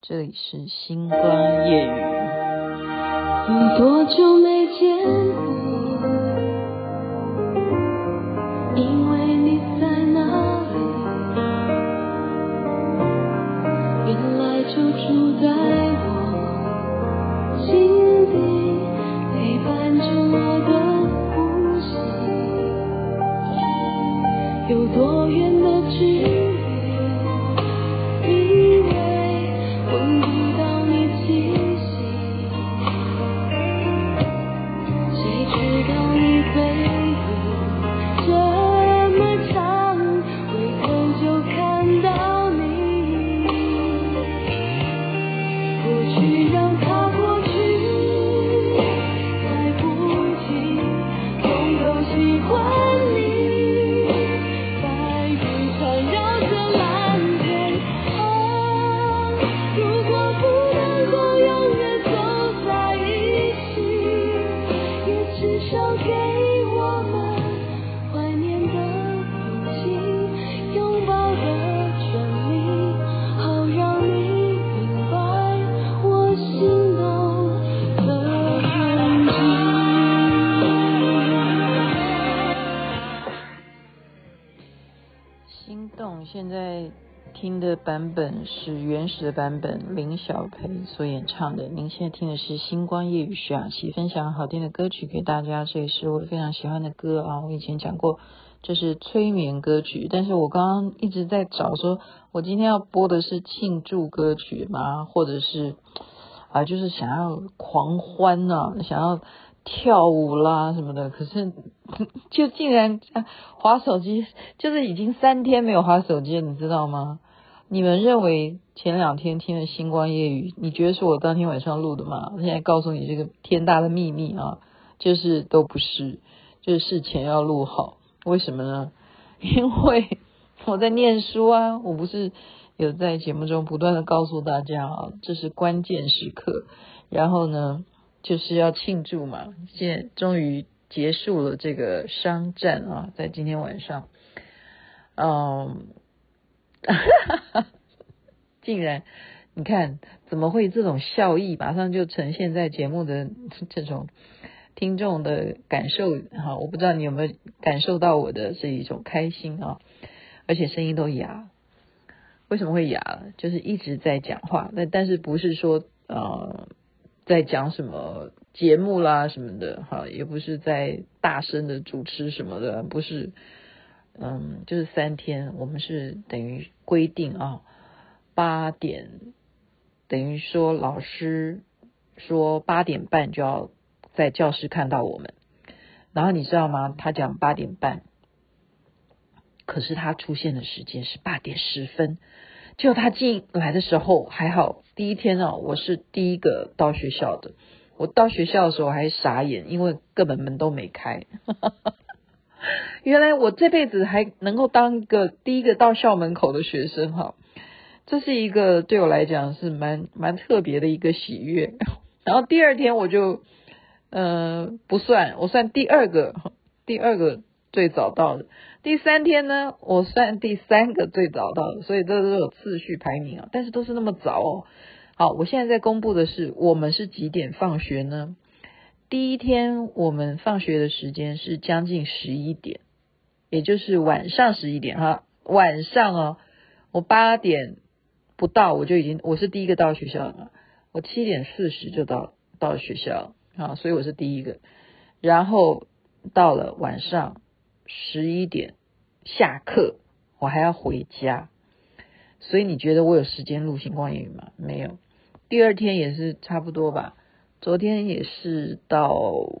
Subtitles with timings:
[0.00, 1.90] 这里是星光夜雨。
[3.48, 5.57] 有多久没见
[86.18, 86.90] 我现在
[87.32, 91.68] 听的版本是原始的版本，林小培所演唱的。
[91.68, 97.42] 您现在听的是星光夜雨徐雅琪分享好听的歌曲给大家，这也是我非常喜欢的歌啊！
[97.42, 98.18] 我以前讲过，
[98.62, 102.00] 这是催眠歌曲，但是我刚刚一直在找，说
[102.32, 105.04] 我今天要播的是庆祝歌曲吗？
[105.04, 105.76] 或者是
[106.50, 109.20] 啊，就是想要狂欢呐、啊，想要。
[109.70, 111.52] 跳舞啦什么的，可是
[112.30, 113.00] 就竟然
[113.58, 117.20] 滑手机，就是已经三天没有划手机了，你知道吗？
[117.68, 122.32] 你们认为前两天听的星光夜语，你觉得是我当天晚上录的吗？
[122.36, 124.58] 现在告诉你这个天大的秘密啊，
[124.98, 126.18] 就是都不是，
[126.62, 127.98] 就是事前要录好。
[128.24, 128.90] 为什么呢？
[129.40, 130.18] 因为
[130.64, 132.32] 我在念书啊，我不是
[132.78, 136.64] 有在节目中不断的告诉大家啊，这是关键时刻，
[137.10, 137.84] 然后呢，
[138.22, 144.08] 就是要庆祝嘛，现终于结束了这个商战啊，在今天晚上，
[145.14, 145.86] 嗯，
[148.60, 149.04] 竟然
[149.54, 149.98] 你看
[150.28, 153.30] 怎么会这种笑意马上就呈现在节目的
[153.70, 154.08] 这种
[154.74, 159.78] 听众的感受哈，我不知道你有没有感受到我的这一种开心啊，
[160.46, 161.48] 而且声音都哑，
[162.48, 163.22] 为什么会哑？
[163.36, 166.68] 就是一直在讲话，但但是不是说呃。
[167.28, 173.32] 在讲什么节目啦什么的，哈，也不是在大声的主持什么的，不是，
[174.18, 177.60] 嗯，就是三天，我们是等于规定啊，
[178.34, 179.10] 八点，
[180.08, 181.60] 等于说老师
[182.16, 183.70] 说八点半就要
[184.14, 185.34] 在教室看到我们，
[186.14, 186.94] 然后你知道吗？
[186.96, 188.02] 他讲八点半，
[189.66, 192.16] 可是他出现的时间是八点十分。
[192.78, 197.50] 就他进来的时候还好，第一天啊，我是第一个到学校的。
[197.96, 201.24] 我到学校的时候还傻眼，因为根本门都没开。
[203.02, 207.34] 原来我这辈子还能够当一个第一个到校门口的学生哈，
[208.06, 211.74] 这是一个对我来讲是蛮蛮特别的一个喜悦。
[212.22, 213.42] 然后第二天我就，
[214.10, 216.32] 呃，不算，我算第二个，
[216.86, 217.40] 第二个
[217.72, 218.46] 最早到的。
[218.82, 224.64] 第三天呢，我算第三个最早到的，所以这都有次序排名啊，但是都是那么早哦。
[225.16, 228.36] 好，我现在在公布的是我们是几点放学呢？
[229.10, 232.80] 第一天我们放学的时间是将近十一点，
[233.50, 236.36] 也就是晚上十一点哈，晚上哦，
[236.92, 237.78] 我八点
[238.36, 240.52] 不到我就已经我是第一个到学校了，
[240.92, 244.58] 我七点四十就到到学校啊，所以我是第一个，
[245.20, 245.88] 然后
[246.32, 247.40] 到了晚上
[247.88, 248.74] 十一点。
[249.24, 249.96] 下课，
[250.38, 251.50] 我还要回家，
[252.40, 254.52] 所以你觉得我有时间录星光夜语吗？
[254.56, 254.96] 没有。
[255.50, 257.14] 第二天也是差不多吧，
[257.60, 259.60] 昨天也是到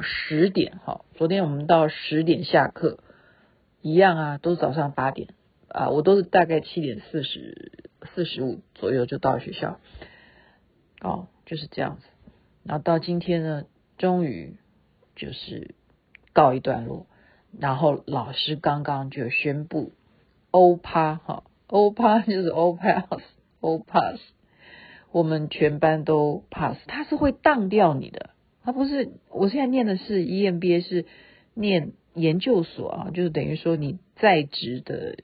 [0.00, 2.98] 十点，哈，昨天我们到十点下课，
[3.82, 5.28] 一样啊，都早上八点
[5.68, 7.72] 啊，我都是大概七点四十
[8.14, 9.80] 四十五左右就到学校，
[11.02, 12.06] 哦，就是这样子。
[12.62, 13.64] 然后到今天呢，
[13.98, 14.56] 终于
[15.14, 15.74] 就是
[16.32, 17.06] 告一段落。
[17.60, 19.92] 然后老师刚刚就宣布
[20.50, 24.20] 欧趴哈，欧趴就是 all pass，all pass，
[25.12, 28.30] 我们全班都 pass，他是会当掉你的，
[28.62, 31.06] 他不是，我现在念的是 EMBA，是
[31.54, 35.16] 念研究所啊，就是等于说你在职的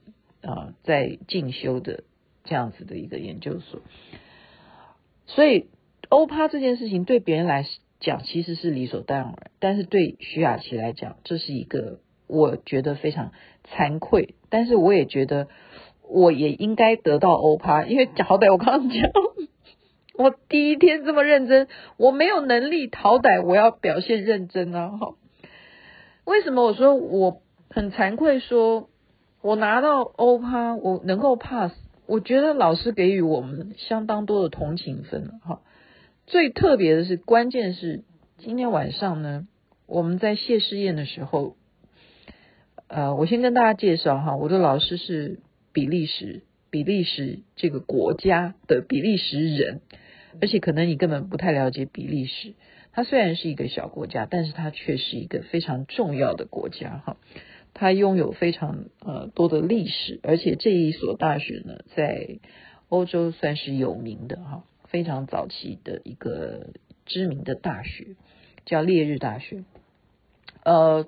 [0.43, 2.05] 啊，在进修的
[2.45, 3.81] 这样子的一个研究所，
[5.27, 5.67] 所以
[6.09, 7.67] 欧趴这件事情对别人来
[8.01, 12.01] 讲其实是理所当然，但是对徐雅琪来讲，这是一个
[12.31, 13.33] 我觉得非常
[13.69, 15.49] 惭愧，但是我也觉得
[16.09, 19.11] 我也应该得到欧趴，因为好歹我刚刚讲，
[20.17, 24.89] 我第一天这么认真，我没有能力，好歹我要表现认真啊！
[24.89, 25.15] 哈，
[26.25, 28.39] 为什么我说我很惭愧？
[28.39, 28.89] 说
[29.43, 31.73] 我拿到欧趴，我能够 pass，
[32.07, 35.61] 我觉得老师给予我们相当多的同情分哈。
[36.27, 38.05] 最特别的是，关键是
[38.39, 39.47] 今天晚上呢，
[39.87, 41.57] 我们在谢师宴的时候，
[42.91, 45.39] 呃，我先跟大家介绍哈，我的老师是
[45.73, 49.81] 比利时，比利时这个国家的比利时人，
[50.43, 52.55] 而且可能你根本不太了解比利时，
[52.93, 57.17] 它虽然是一个小国家，但是它却是一个非常重要的国家哈，
[57.75, 62.41] 它拥有非常呃多的历史，而且这一所大学呢，在
[62.89, 64.65] 欧洲算是有名的哈。
[64.89, 66.71] 非常早期的一个
[67.07, 68.17] 知名的大学，
[68.67, 69.63] 叫烈日大学。
[70.65, 71.07] 呃，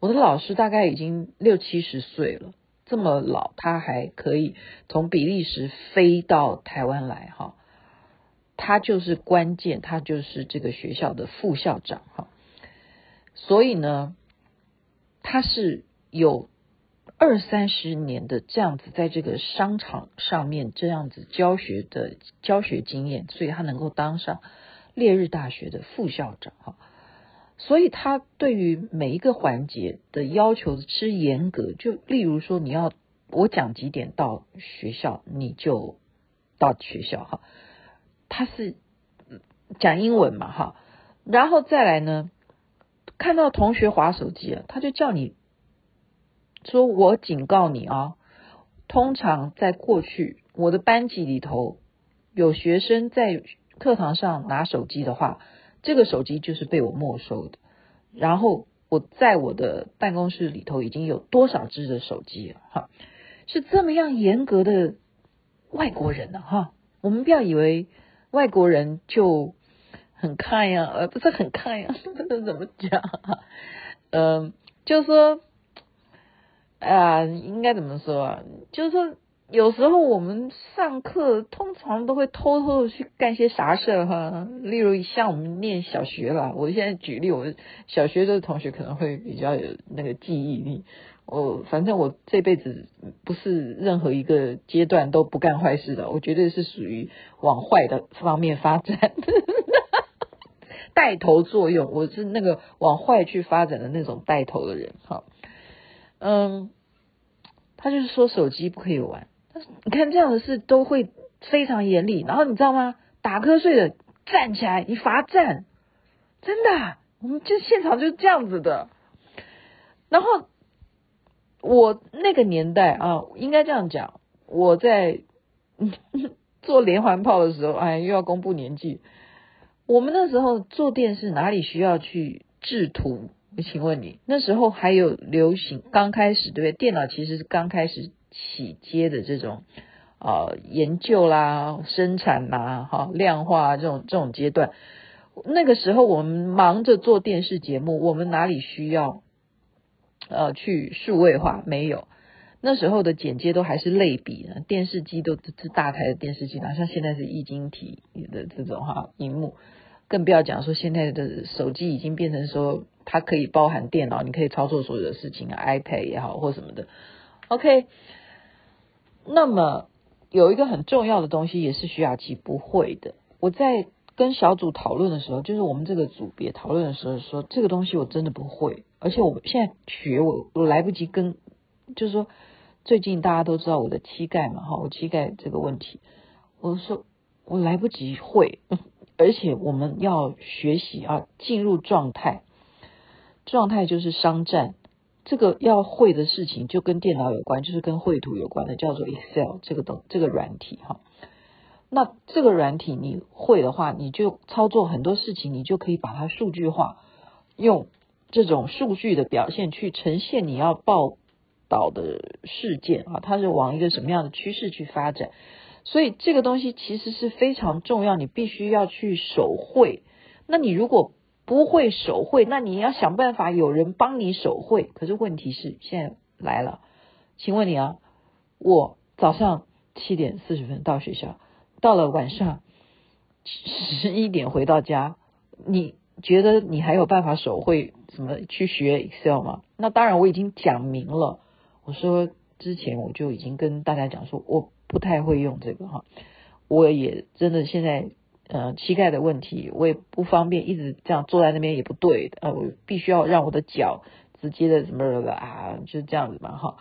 [0.00, 2.52] 我的老师大概已经六七十岁了，
[2.86, 4.56] 这么老，他还可以
[4.88, 7.54] 从比利时飞到台湾来哈。
[8.56, 12.28] 他就是关键，他就是这个学校的副校长哈。
[13.34, 14.16] 所以呢，
[15.22, 16.48] 他是有。
[17.18, 24.40] 二三十年的这样子，在这个商场上面这样子教学的教学经验，所以他能够当上
[24.94, 26.76] 烈日大学的副校长哈。
[27.66, 32.90] 所以他对于每一个环节的要求之严格，就例如说，你要
[33.28, 35.98] 我讲几点到学校，你就
[36.58, 37.40] 到学校哈。
[38.30, 38.76] 他是
[39.78, 40.76] 讲英文嘛哈，
[41.24, 42.30] 然后再来呢，
[43.18, 45.34] 看到同学划手机了，他就叫你。
[46.64, 48.14] 说我警告你啊，
[48.88, 51.78] 通常在过去我的班级里头
[52.34, 53.42] 有学生在
[53.78, 55.40] 课堂上拿手机的话，
[55.82, 57.58] 这个手机就是被我没收的。
[58.12, 62.88] 然后我在我的办公室里头已经有多少支的手机了哈，
[63.46, 64.94] 是这么样严格的
[65.70, 66.72] 外国人呢哈。
[67.00, 67.86] 我们不要以为
[68.30, 69.54] 外国人就
[70.14, 71.94] 很看呀，呃，不是很看呀，
[72.28, 73.02] 这怎么讲？
[74.10, 74.52] 嗯，
[74.84, 75.40] 就是说。
[76.80, 78.42] 啊，应该怎么说啊？
[78.72, 79.14] 就是说，
[79.52, 84.46] 有时候我们上课通常都会偷偷的去干些啥事儿哈。
[84.62, 87.52] 例如像我们念小学啦，我现在举例，我
[87.88, 90.84] 小学的同学可能会比较有那个记忆力。
[91.26, 92.86] 我反正我这辈子
[93.24, 97.10] 不是任何一个阶段都不干坏事的，我绝对是属于
[97.40, 99.12] 往坏的方面发展，
[100.94, 101.90] 带头作用。
[101.90, 105.24] 我是那个往坏去发展的那种带头的人，哈。
[106.20, 106.70] 嗯，
[107.76, 109.26] 他就是说手机不可以玩。
[109.84, 111.10] 你看这样的事都会
[111.40, 112.24] 非常严厉。
[112.26, 112.94] 然后你知道吗？
[113.22, 113.94] 打瞌睡的
[114.26, 115.64] 站起来，你罚站，
[116.42, 118.88] 真的，我们就现场就是这样子的。
[120.08, 120.48] 然后
[121.60, 125.20] 我那个年代啊，应该这样讲，我在
[126.62, 129.00] 做连环炮的时候，哎，又要公布年纪。
[129.86, 133.30] 我们那时候做电视，哪里需要去制图？
[133.56, 136.72] 我请问你，那时候还有流行刚开始对不对？
[136.72, 139.64] 电脑其实是刚开始起阶的这种
[140.18, 144.70] 呃研究啦、生产啦、哈量化这种这种阶段。
[145.44, 149.22] 那个时候我们忙着做电视节目，我们哪里需要
[150.28, 151.62] 呃去数位化？
[151.66, 152.08] 没有，
[152.60, 159.54] 那时候的剪接都还是类比呢，电视机都是大台的电视机，哪像现在是液晶体的这种哈荧幕。
[160.08, 166.88] 更不要讲说现在的手机已经变成说它可以包含电脑，你可以操作所有的事情啊，iPad 也好或什么的。
[167.46, 167.86] OK，
[169.32, 169.86] 那么
[170.30, 173.14] 有一个很重要的东西也是徐雅琪不会的。
[173.38, 181.36] 我在跟小组讨论的时候，就是我们这个组别讨论的时候说，这个东西我真的不会，而且我现在学我我来不及跟，
[181.96, 182.26] 就是说
[182.84, 186.00] 最近大家都知道我的膝盖嘛哈，我膝盖这个问题，
[186.60, 187.04] 我说
[187.44, 188.58] 我来不及会。
[189.16, 192.40] 而且我们要学习啊，进入状态，
[193.44, 194.74] 状态就是商战。
[195.24, 201.00] 这个要会的事情就跟电脑有关，就是跟绘图有关的，叫做 Excel 这个东这个软体哈。
[201.90, 206.98] 那这个软体你会的话，你就操作很多事情，你就可以把它数据化，
[207.56, 207.88] 用
[208.30, 211.16] 这种数据的表现去呈现你要报
[211.68, 215.30] 道的事件啊，它是往一个什么样的趋势去发展。
[215.82, 220.02] 所以这个东西其实是非常重要，你必须要去手绘。
[220.46, 221.12] 那你如果
[221.50, 224.84] 不会手绘，那你要想办法有人帮你手绘。
[224.84, 226.78] 可是问题是现在来了，
[227.38, 227.96] 请问你啊，
[228.60, 229.64] 我早上
[229.96, 231.40] 七点四十分到学校，
[231.80, 232.60] 到了晚上
[233.44, 235.16] 十一点回到家，
[235.66, 239.62] 你觉得你还有办法手绘什么去学 Excel 吗？
[239.76, 241.40] 那当然，我已经讲明了，
[241.84, 242.28] 我说
[242.60, 246.04] 之前我就已经跟大家讲说，我不太会用这个哈，
[246.68, 248.10] 我也真的现在
[248.50, 254.02] 呃膝盖的问题，我也不方便一直这样坐在那边也不对的，呃，我必须要让我的脚
[254.42, 256.76] 直接的什么的啊，就是这样子嘛哈。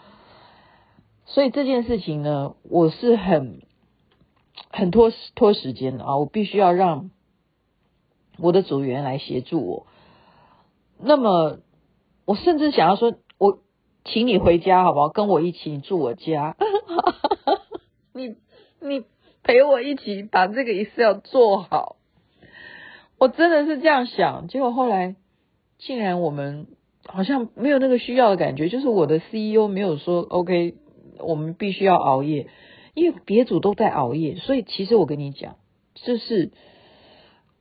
[1.26, 3.62] 所以这件事情呢，我是很
[4.72, 7.12] 很拖拖时间的啊，我必须要让
[8.40, 9.88] 我的组员来协助我。
[10.98, 11.60] 那么，
[12.26, 13.60] 我甚至想要说，我
[14.06, 15.10] 请你回家好不好？
[15.10, 16.58] 跟我一起住我家，
[18.14, 18.36] 你
[18.82, 19.06] 你
[19.50, 21.96] 陪我一起把这个 Excel 做好。
[23.18, 25.16] 我真的是这样想，结果后来
[25.80, 26.68] 竟然我们
[27.04, 30.76] 好像没有那个需要的感觉，就是我的 CEO 没有说 OK。
[31.18, 32.48] 我们必须要熬夜，
[32.94, 35.56] 因为别组都在熬夜，所以其实我跟你讲，
[35.96, 36.52] 就是，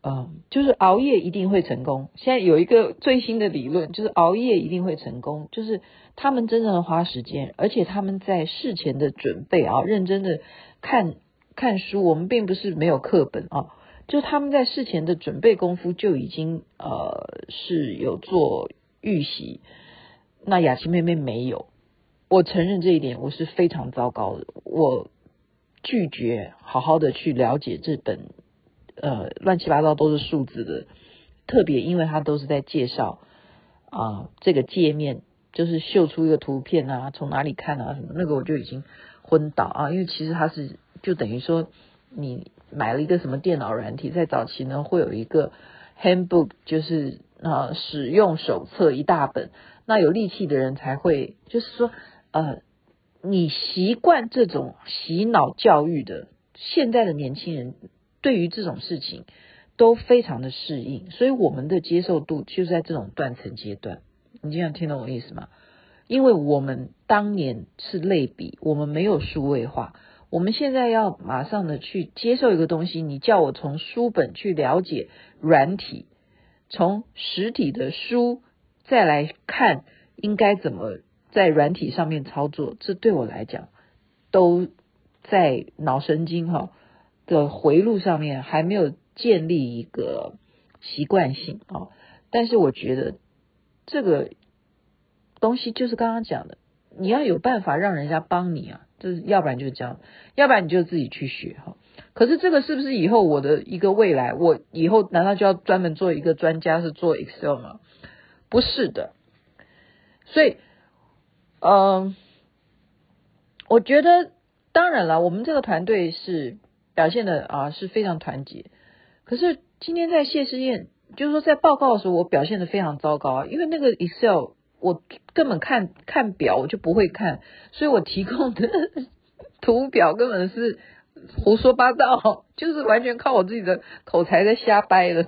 [0.03, 2.11] 嗯，就是熬夜一定会成功。
[2.15, 5.81] 现在有一个最新的理论，就是熬夜一定会成功，就是
[6.15, 10.39] 他们真正的花时间，而且他们在事前的准备啊，认真的
[10.83, 11.15] 看
[11.59, 12.05] 看书。
[12.05, 13.75] 我们并不是没有课本啊，
[14.07, 19.61] 就他们在事前的准备功夫就已经呃是有做预习。
[20.45, 21.67] 那雅琪妹妹没有。
[22.29, 24.47] 我承认这一点，我是非常糟糕的。
[24.63, 25.09] 我
[25.83, 28.21] 拒绝好好的去了解这本
[28.95, 30.87] 呃乱七八糟都是数字的，
[31.49, 33.19] 特别因为它都是在介绍
[33.91, 35.23] 啊、这个界面，
[35.55, 38.85] 就是秀出一个图片啊，从哪里看啊什么，那个我就已经
[39.29, 39.91] 昏倒啊。
[39.91, 41.71] 因为其实它是就等于说
[42.11, 45.53] 你买了一个什么电脑软体，在早期呢会有一个
[46.01, 49.51] handbook，就是啊、呃、使用手册一大本，
[49.87, 51.91] 那有力气的人才会，就是说。
[52.31, 52.59] 呃，
[53.23, 57.75] 你习惯这种洗脑教育的，现在的年轻人
[58.21, 59.25] 对于这种事情
[59.79, 64.03] 都非常的适应，所以我们的接受度就是在这种断层阶段。
[64.43, 65.49] 你这样听懂我意思吗？
[66.09, 69.95] 因为我们当年是类比，我们没有数位化，
[70.31, 75.09] 我们现在要马上的去接受一个东西，你叫我从书本去了解
[75.41, 76.07] 软体，
[76.69, 78.43] 从实体的书
[78.83, 79.85] 再来看
[80.17, 80.99] 应该怎么。
[81.31, 83.69] 在软体上面操作，这对我来讲，
[84.31, 84.67] 都
[85.25, 86.71] 在脑神经哈
[87.27, 90.37] 的回路上面还没有建立一个
[90.81, 91.89] 习惯性啊。
[92.31, 93.19] 但是我觉得
[93.85, 94.31] 这个
[95.41, 96.59] 东西就是刚刚讲的，
[96.99, 100.01] 你要有办法让人家帮你啊，就是要不然就是这样，
[100.35, 101.77] 要不然你就自己去学哈。
[102.15, 104.35] 可是这个是不是以后我的一个未来？
[104.35, 107.81] 我以后难道就要专门做一个专家是做 Excel 吗？
[108.49, 109.13] 不是的，
[110.27, 110.57] 所以。
[111.61, 112.15] 嗯，
[113.69, 114.31] 我觉得
[114.71, 116.57] 当然了，我们这个团队是
[116.95, 118.67] 表现的啊是非常团结。
[119.25, 125.03] 可是今天在谢师宴，就是说在报告的时候，我表现的非常糟糕，因为那个 Excel 我
[125.35, 127.41] 根本看看表我就不会看，
[127.73, 128.69] 所以我提供的
[129.61, 130.79] 图表根本是
[131.45, 135.27] 胡说八道，就是完全靠我自己的口才在瞎掰的，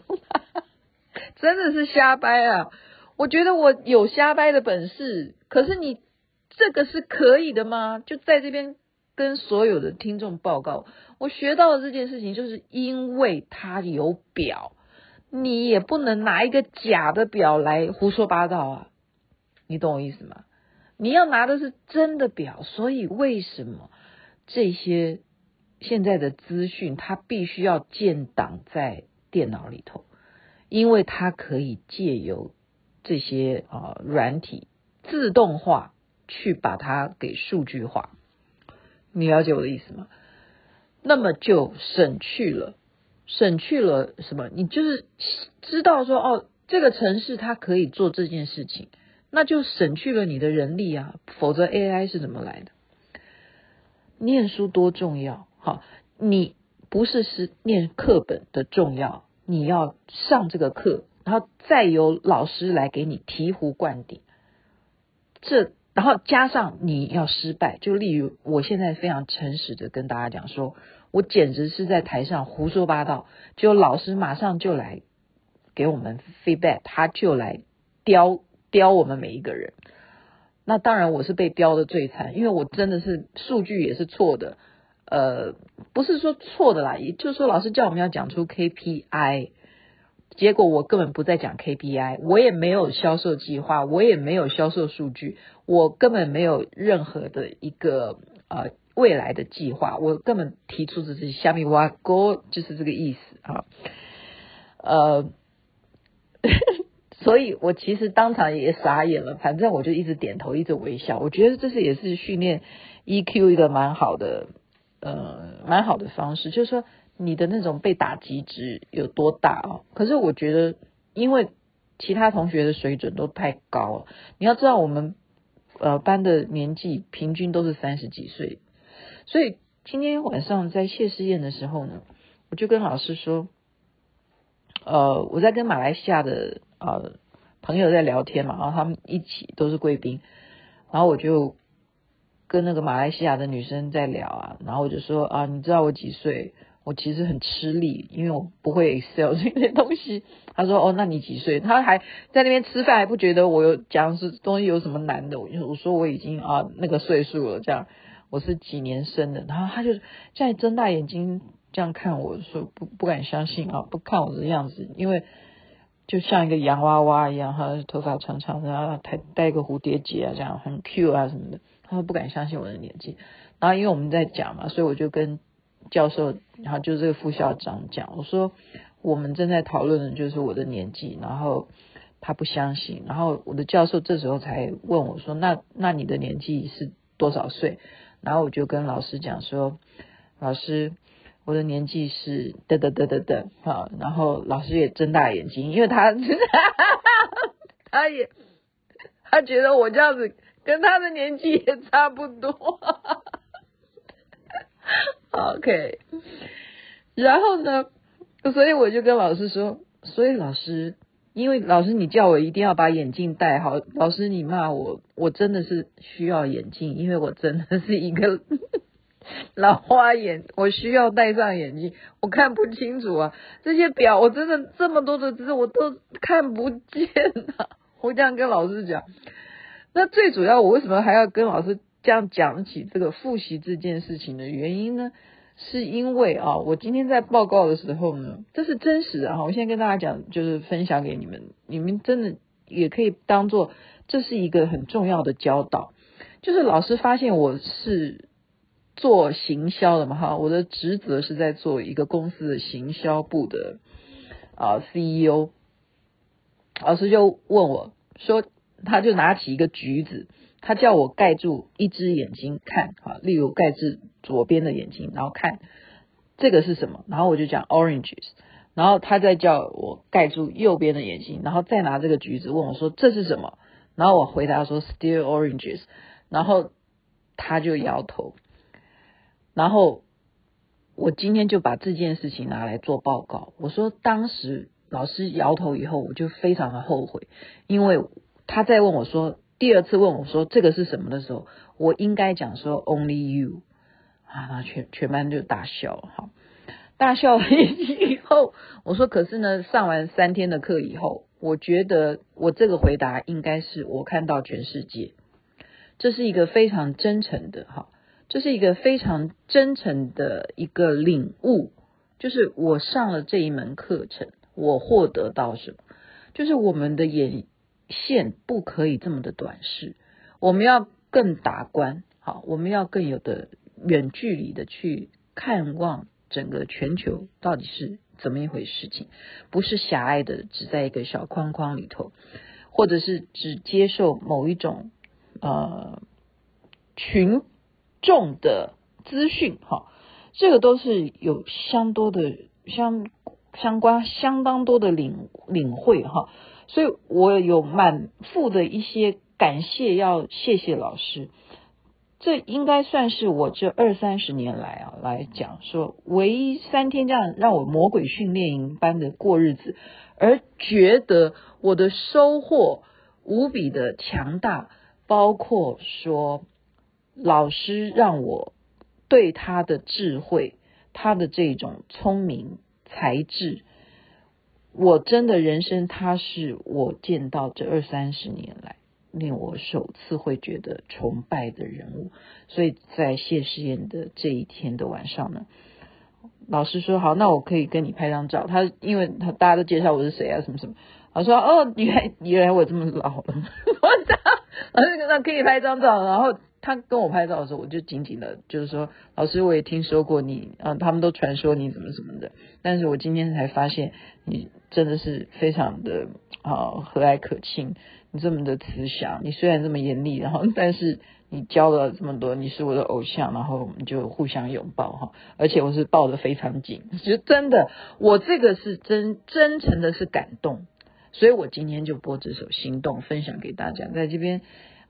[1.36, 2.70] 真的是瞎掰啊！
[3.16, 5.98] 我觉得我有瞎掰的本事，可是你。
[6.52, 8.02] 这个是可以的吗？
[8.04, 8.74] 就在这边
[9.14, 10.84] 跟所有的听众报告，
[11.16, 14.72] 我学到的这件事情，就是因为它有表，
[15.30, 18.86] 你也不能拿一个假的表来胡说八道啊！
[19.70, 20.44] 你懂我意思吗？
[20.96, 23.90] 你要拿的是真的表，所以为什么
[24.46, 25.20] 这些
[25.80, 30.04] 现在的资讯它必须要建档在电脑里头？
[30.68, 32.52] 因为它可以借由
[33.04, 34.66] 这些啊、软体
[35.04, 35.94] 自动化。
[36.32, 38.10] 去把它给数据化，
[39.10, 40.06] 你了解我的意思吗？
[41.02, 42.76] 那么就省去了，
[43.26, 44.48] 省去了什么？
[44.48, 45.06] 你就是
[45.60, 48.90] 知道说哦，这个城市它可以做这件事情，
[49.30, 51.14] 那就省去了你的人力啊。
[51.38, 52.72] 否则 AI 是怎么来的？
[54.18, 55.46] 念书多重要？
[55.58, 55.82] 好，
[56.18, 56.54] 你
[56.88, 64.20] 不是是念课本的重要，你要上这个课，然后再由老师来给你醍醐灌顶，
[65.40, 65.72] 这。
[65.92, 70.76] 然后加上你要失败，就例如我现在非常诚实的跟大家讲说，
[71.10, 75.02] 我简直是在台上胡说八道，就老师马上就来
[75.74, 77.60] 给我们 feedback，他就来
[78.04, 78.38] 刁
[78.70, 79.72] 刁我们每一个人。
[80.64, 84.56] 那当然我是被刁的最惨，因为我真的是数据也是错的，
[85.04, 85.54] 呃，
[85.92, 89.50] 不是说错的啦，也就是说老师叫我们要讲出 KPI。
[90.36, 95.36] 结果我根本不再讲 KPI，我也没有销售计划，我也没有销售数据，
[95.66, 103.64] 我根本没有任何的一个呃未来的计划，我根本提出的是虾米挖沟，就是这个意思啊。
[104.78, 105.30] 呃，
[107.22, 111.18] 所以我其实当场也傻眼了，反正我就一直点头，一直微笑。
[111.18, 112.62] 我觉得这是也是训练
[113.04, 114.46] EQ 一个蛮好的，
[115.00, 116.84] 呃，蛮好的方式，就是说
[117.18, 119.80] 你的那种被打击值有多大啊？
[119.92, 120.76] 可是我觉得，
[121.12, 121.48] 因为
[121.98, 124.06] 其他同学的水准都太高了，
[124.38, 125.14] 你要知道我们
[125.78, 128.60] 呃班的年纪平均都是三十几岁。
[129.26, 132.00] 所以今天晚上在谢师宴的时候呢，
[132.48, 133.48] 我就跟老师说，
[134.86, 137.12] 呃，我在跟马来西亚的呃
[137.62, 140.20] 朋友在聊天嘛，然后他们一起都是贵宾，
[140.90, 141.54] 然后我就
[142.48, 146.54] 跟那个马来西亚的女生在聊啊，然后我就说啊，你知道我几岁？
[146.82, 150.22] 我其实很吃力，因为我不会 Excel 这些东西。
[150.56, 151.60] 他说哦，那你几岁？
[151.60, 155.38] 他还在那边吃饭，还不觉得我有讲是东西有什么难的？
[155.38, 157.86] 我我说我已经啊那个岁数了，这样。
[158.30, 159.90] 我是几年生的，然后他就
[160.34, 165.24] 在睁大眼睛这样看我说不不敢相信啊，不看我的样子，因为
[166.10, 171.60] 就像一个洋娃娃一样，哈，头发长长的，然后还戴个蝴蝶结啊，这样很 cute 啊什么的。
[171.84, 173.16] 他说不敢相信我的年纪，
[173.60, 175.38] 然后因为我们在讲嘛，所以我就跟
[175.92, 178.50] 教授，然后就这个副校长讲，我说
[179.02, 181.68] 我们正在讨论的就是我的年纪，然后
[182.20, 187.78] 他不相信，然后我的教授这时候才问我说，那那你的年纪是多少岁？
[188.20, 189.78] 然后我就跟老师讲说，
[190.40, 190.92] 老师，
[191.50, 196.14] 我的年纪是嘚嘚嘚嘚嘚，好，然后老师也睁大眼睛，因为他
[197.90, 198.30] 他也
[199.24, 202.78] 他觉得我这样子跟他的年纪也差不多，
[205.32, 205.98] OK，
[207.16, 207.86] 然后呢，
[208.54, 210.94] 所以我就跟老师说，所以老师。
[211.32, 213.80] 因为老师，你叫我一定要把眼镜戴好。
[213.94, 218.40] 老师，你骂我，我真的是需要眼镜，因为我真的是一个
[219.54, 223.34] 老花眼，我需要戴上眼镜，我看不清楚啊。
[223.62, 227.08] 这些表，我真的这么多的字我都看不见
[227.56, 227.68] 啊。
[228.00, 229.02] 我这样跟老师讲，
[229.92, 235.12] 那最主要，我为什么还要跟老师这样讲起这个复习这件事情的原因呢？
[235.56, 239.44] 是因为啊，我今天在报告的时候呢，这是真实的哈。
[239.44, 243.70] 我现在跟大家讲，就是分享给你们，你们真的也可以当做
[244.08, 245.92] 这是一个很重要的教导。
[246.40, 248.29] 就是老师发现我是
[249.00, 253.78] 做行销的嘛哈，我的职责是在做一个公司的行销部的
[254.54, 255.50] 啊 CEO。
[256.82, 258.44] 老师就问我说，
[258.84, 260.28] 他就拿起一个橘子。
[260.62, 263.78] 他叫我盖住一只眼睛看，啊，例如盖住
[264.22, 265.58] 左边的眼睛，然后看
[266.36, 268.28] 这个是什么，然后我就讲 oranges，
[268.74, 273.56] 然后他再叫我盖住右边的眼睛，然后再拿这个橘子问我说这是什么，
[273.94, 275.80] 然后我回答说 still oranges，
[276.28, 276.72] 然后
[277.38, 278.34] 他就摇头，
[279.60, 280.04] 然后
[280.96, 287.28] 我今天就把这件事情拿来做报告，我说当时老师摇头以后，我就非常的后悔，
[287.66, 288.02] 因为
[288.46, 289.38] 他在问我说。
[289.58, 291.46] 第二次问我说这个是什么的时候，
[291.76, 293.60] 我应该讲说 Only you
[294.24, 296.30] 啊，全全班就大笑哈，
[296.96, 305.12] 大笑了 以后，我说可是呢，上完三天的课以后，我觉得我这个回答应该是我看到全世界，
[305.98, 307.88] 这是一个非常真诚的哈，
[308.30, 311.72] 这是一个非常真诚的一个领悟，
[312.18, 315.76] 就是我上了这一门课程，我获得到什么，
[316.32, 317.44] 就是我们的眼。
[318.06, 319.96] 线不可以这么的短视，
[320.38, 323.48] 我们要更达观，好，我们要更有的
[323.84, 329.08] 远距离的去看望整个全球到底是怎么一回事情，
[329.50, 332.12] 不是狭隘的只在一个小框框里头，
[332.70, 334.92] 或者是只接受某一种
[335.40, 336.00] 呃
[336.94, 337.42] 群
[338.02, 339.86] 重的资讯，哈，
[340.32, 343.08] 这个都是有相多的相
[343.54, 346.28] 相关相当多的领领会，哈。
[346.68, 351.28] 所以我有满腹的一些感谢，要谢谢老师。
[352.20, 359.74] 这应该算是我这二三十年来啊来讲说，唯一三天这样让我魔鬼训练营般的过日子，
[360.16, 361.32] 而觉得
[361.62, 362.82] 我的收获
[363.24, 364.68] 无比的强大，
[365.06, 366.42] 包括说
[367.22, 368.52] 老师让我
[369.08, 370.54] 对他的智慧、
[370.92, 373.62] 他的这种聪明才智。
[374.72, 378.76] 我真的人生，他是我见到这二三十年来
[379.10, 382.12] 令我首次会觉得崇拜的人物。
[382.46, 385.46] 所以在谢师宴的这一天的晚上呢，
[386.48, 388.46] 老师说好，那我可以跟你拍张照。
[388.46, 390.74] 他因为他大家都介绍我是谁啊，什么什么。
[391.12, 393.24] 他说哦，原来原来我这么老了。
[393.26, 394.16] 我操，
[394.72, 396.04] 老师那可以拍张照。
[396.04, 403.92] 然后他跟我拍照的时候，我就紧紧的，就是说，老师，我也听说过你啊，他们都传说你怎么怎么的，但是我今天才发现，
[404.26, 406.08] 你真的是非常的
[406.42, 407.74] 啊和蔼可亲，
[408.10, 410.98] 你这么的慈祥，你虽然这么严厉，然后但是
[411.30, 420.66] 你教了这么多，你是我的偶像，然后我们就互相拥抱哈，而且我是抱得非常紧，就真的，我这个是真真诚的是感动，
[421.12, 424.42] 所以我今天就播这首《心动》分享给大家，在这边。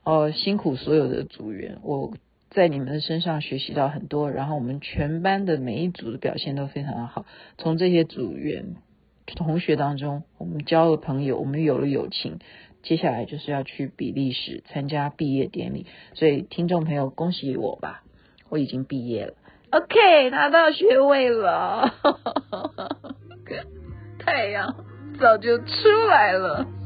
[0.03, 2.13] 哦，辛苦所有的组员，我
[2.49, 7.25] 在你们的身上学习到很多，然后我们全班的每一组的表现都非常的好。
[7.57, 8.75] 从这些组员
[9.25, 12.39] 同学当中，我们交了朋友，我们有了友情。
[12.83, 15.85] 接下来就是要去比利时参加毕业典礼，
[16.15, 18.01] 所以听众朋友恭喜我吧，
[18.49, 19.33] 我已经毕业了
[19.69, 21.93] ，OK，拿到学位了，
[24.17, 24.83] 太阳
[25.19, 25.65] 早就出
[26.09, 26.80] 来了。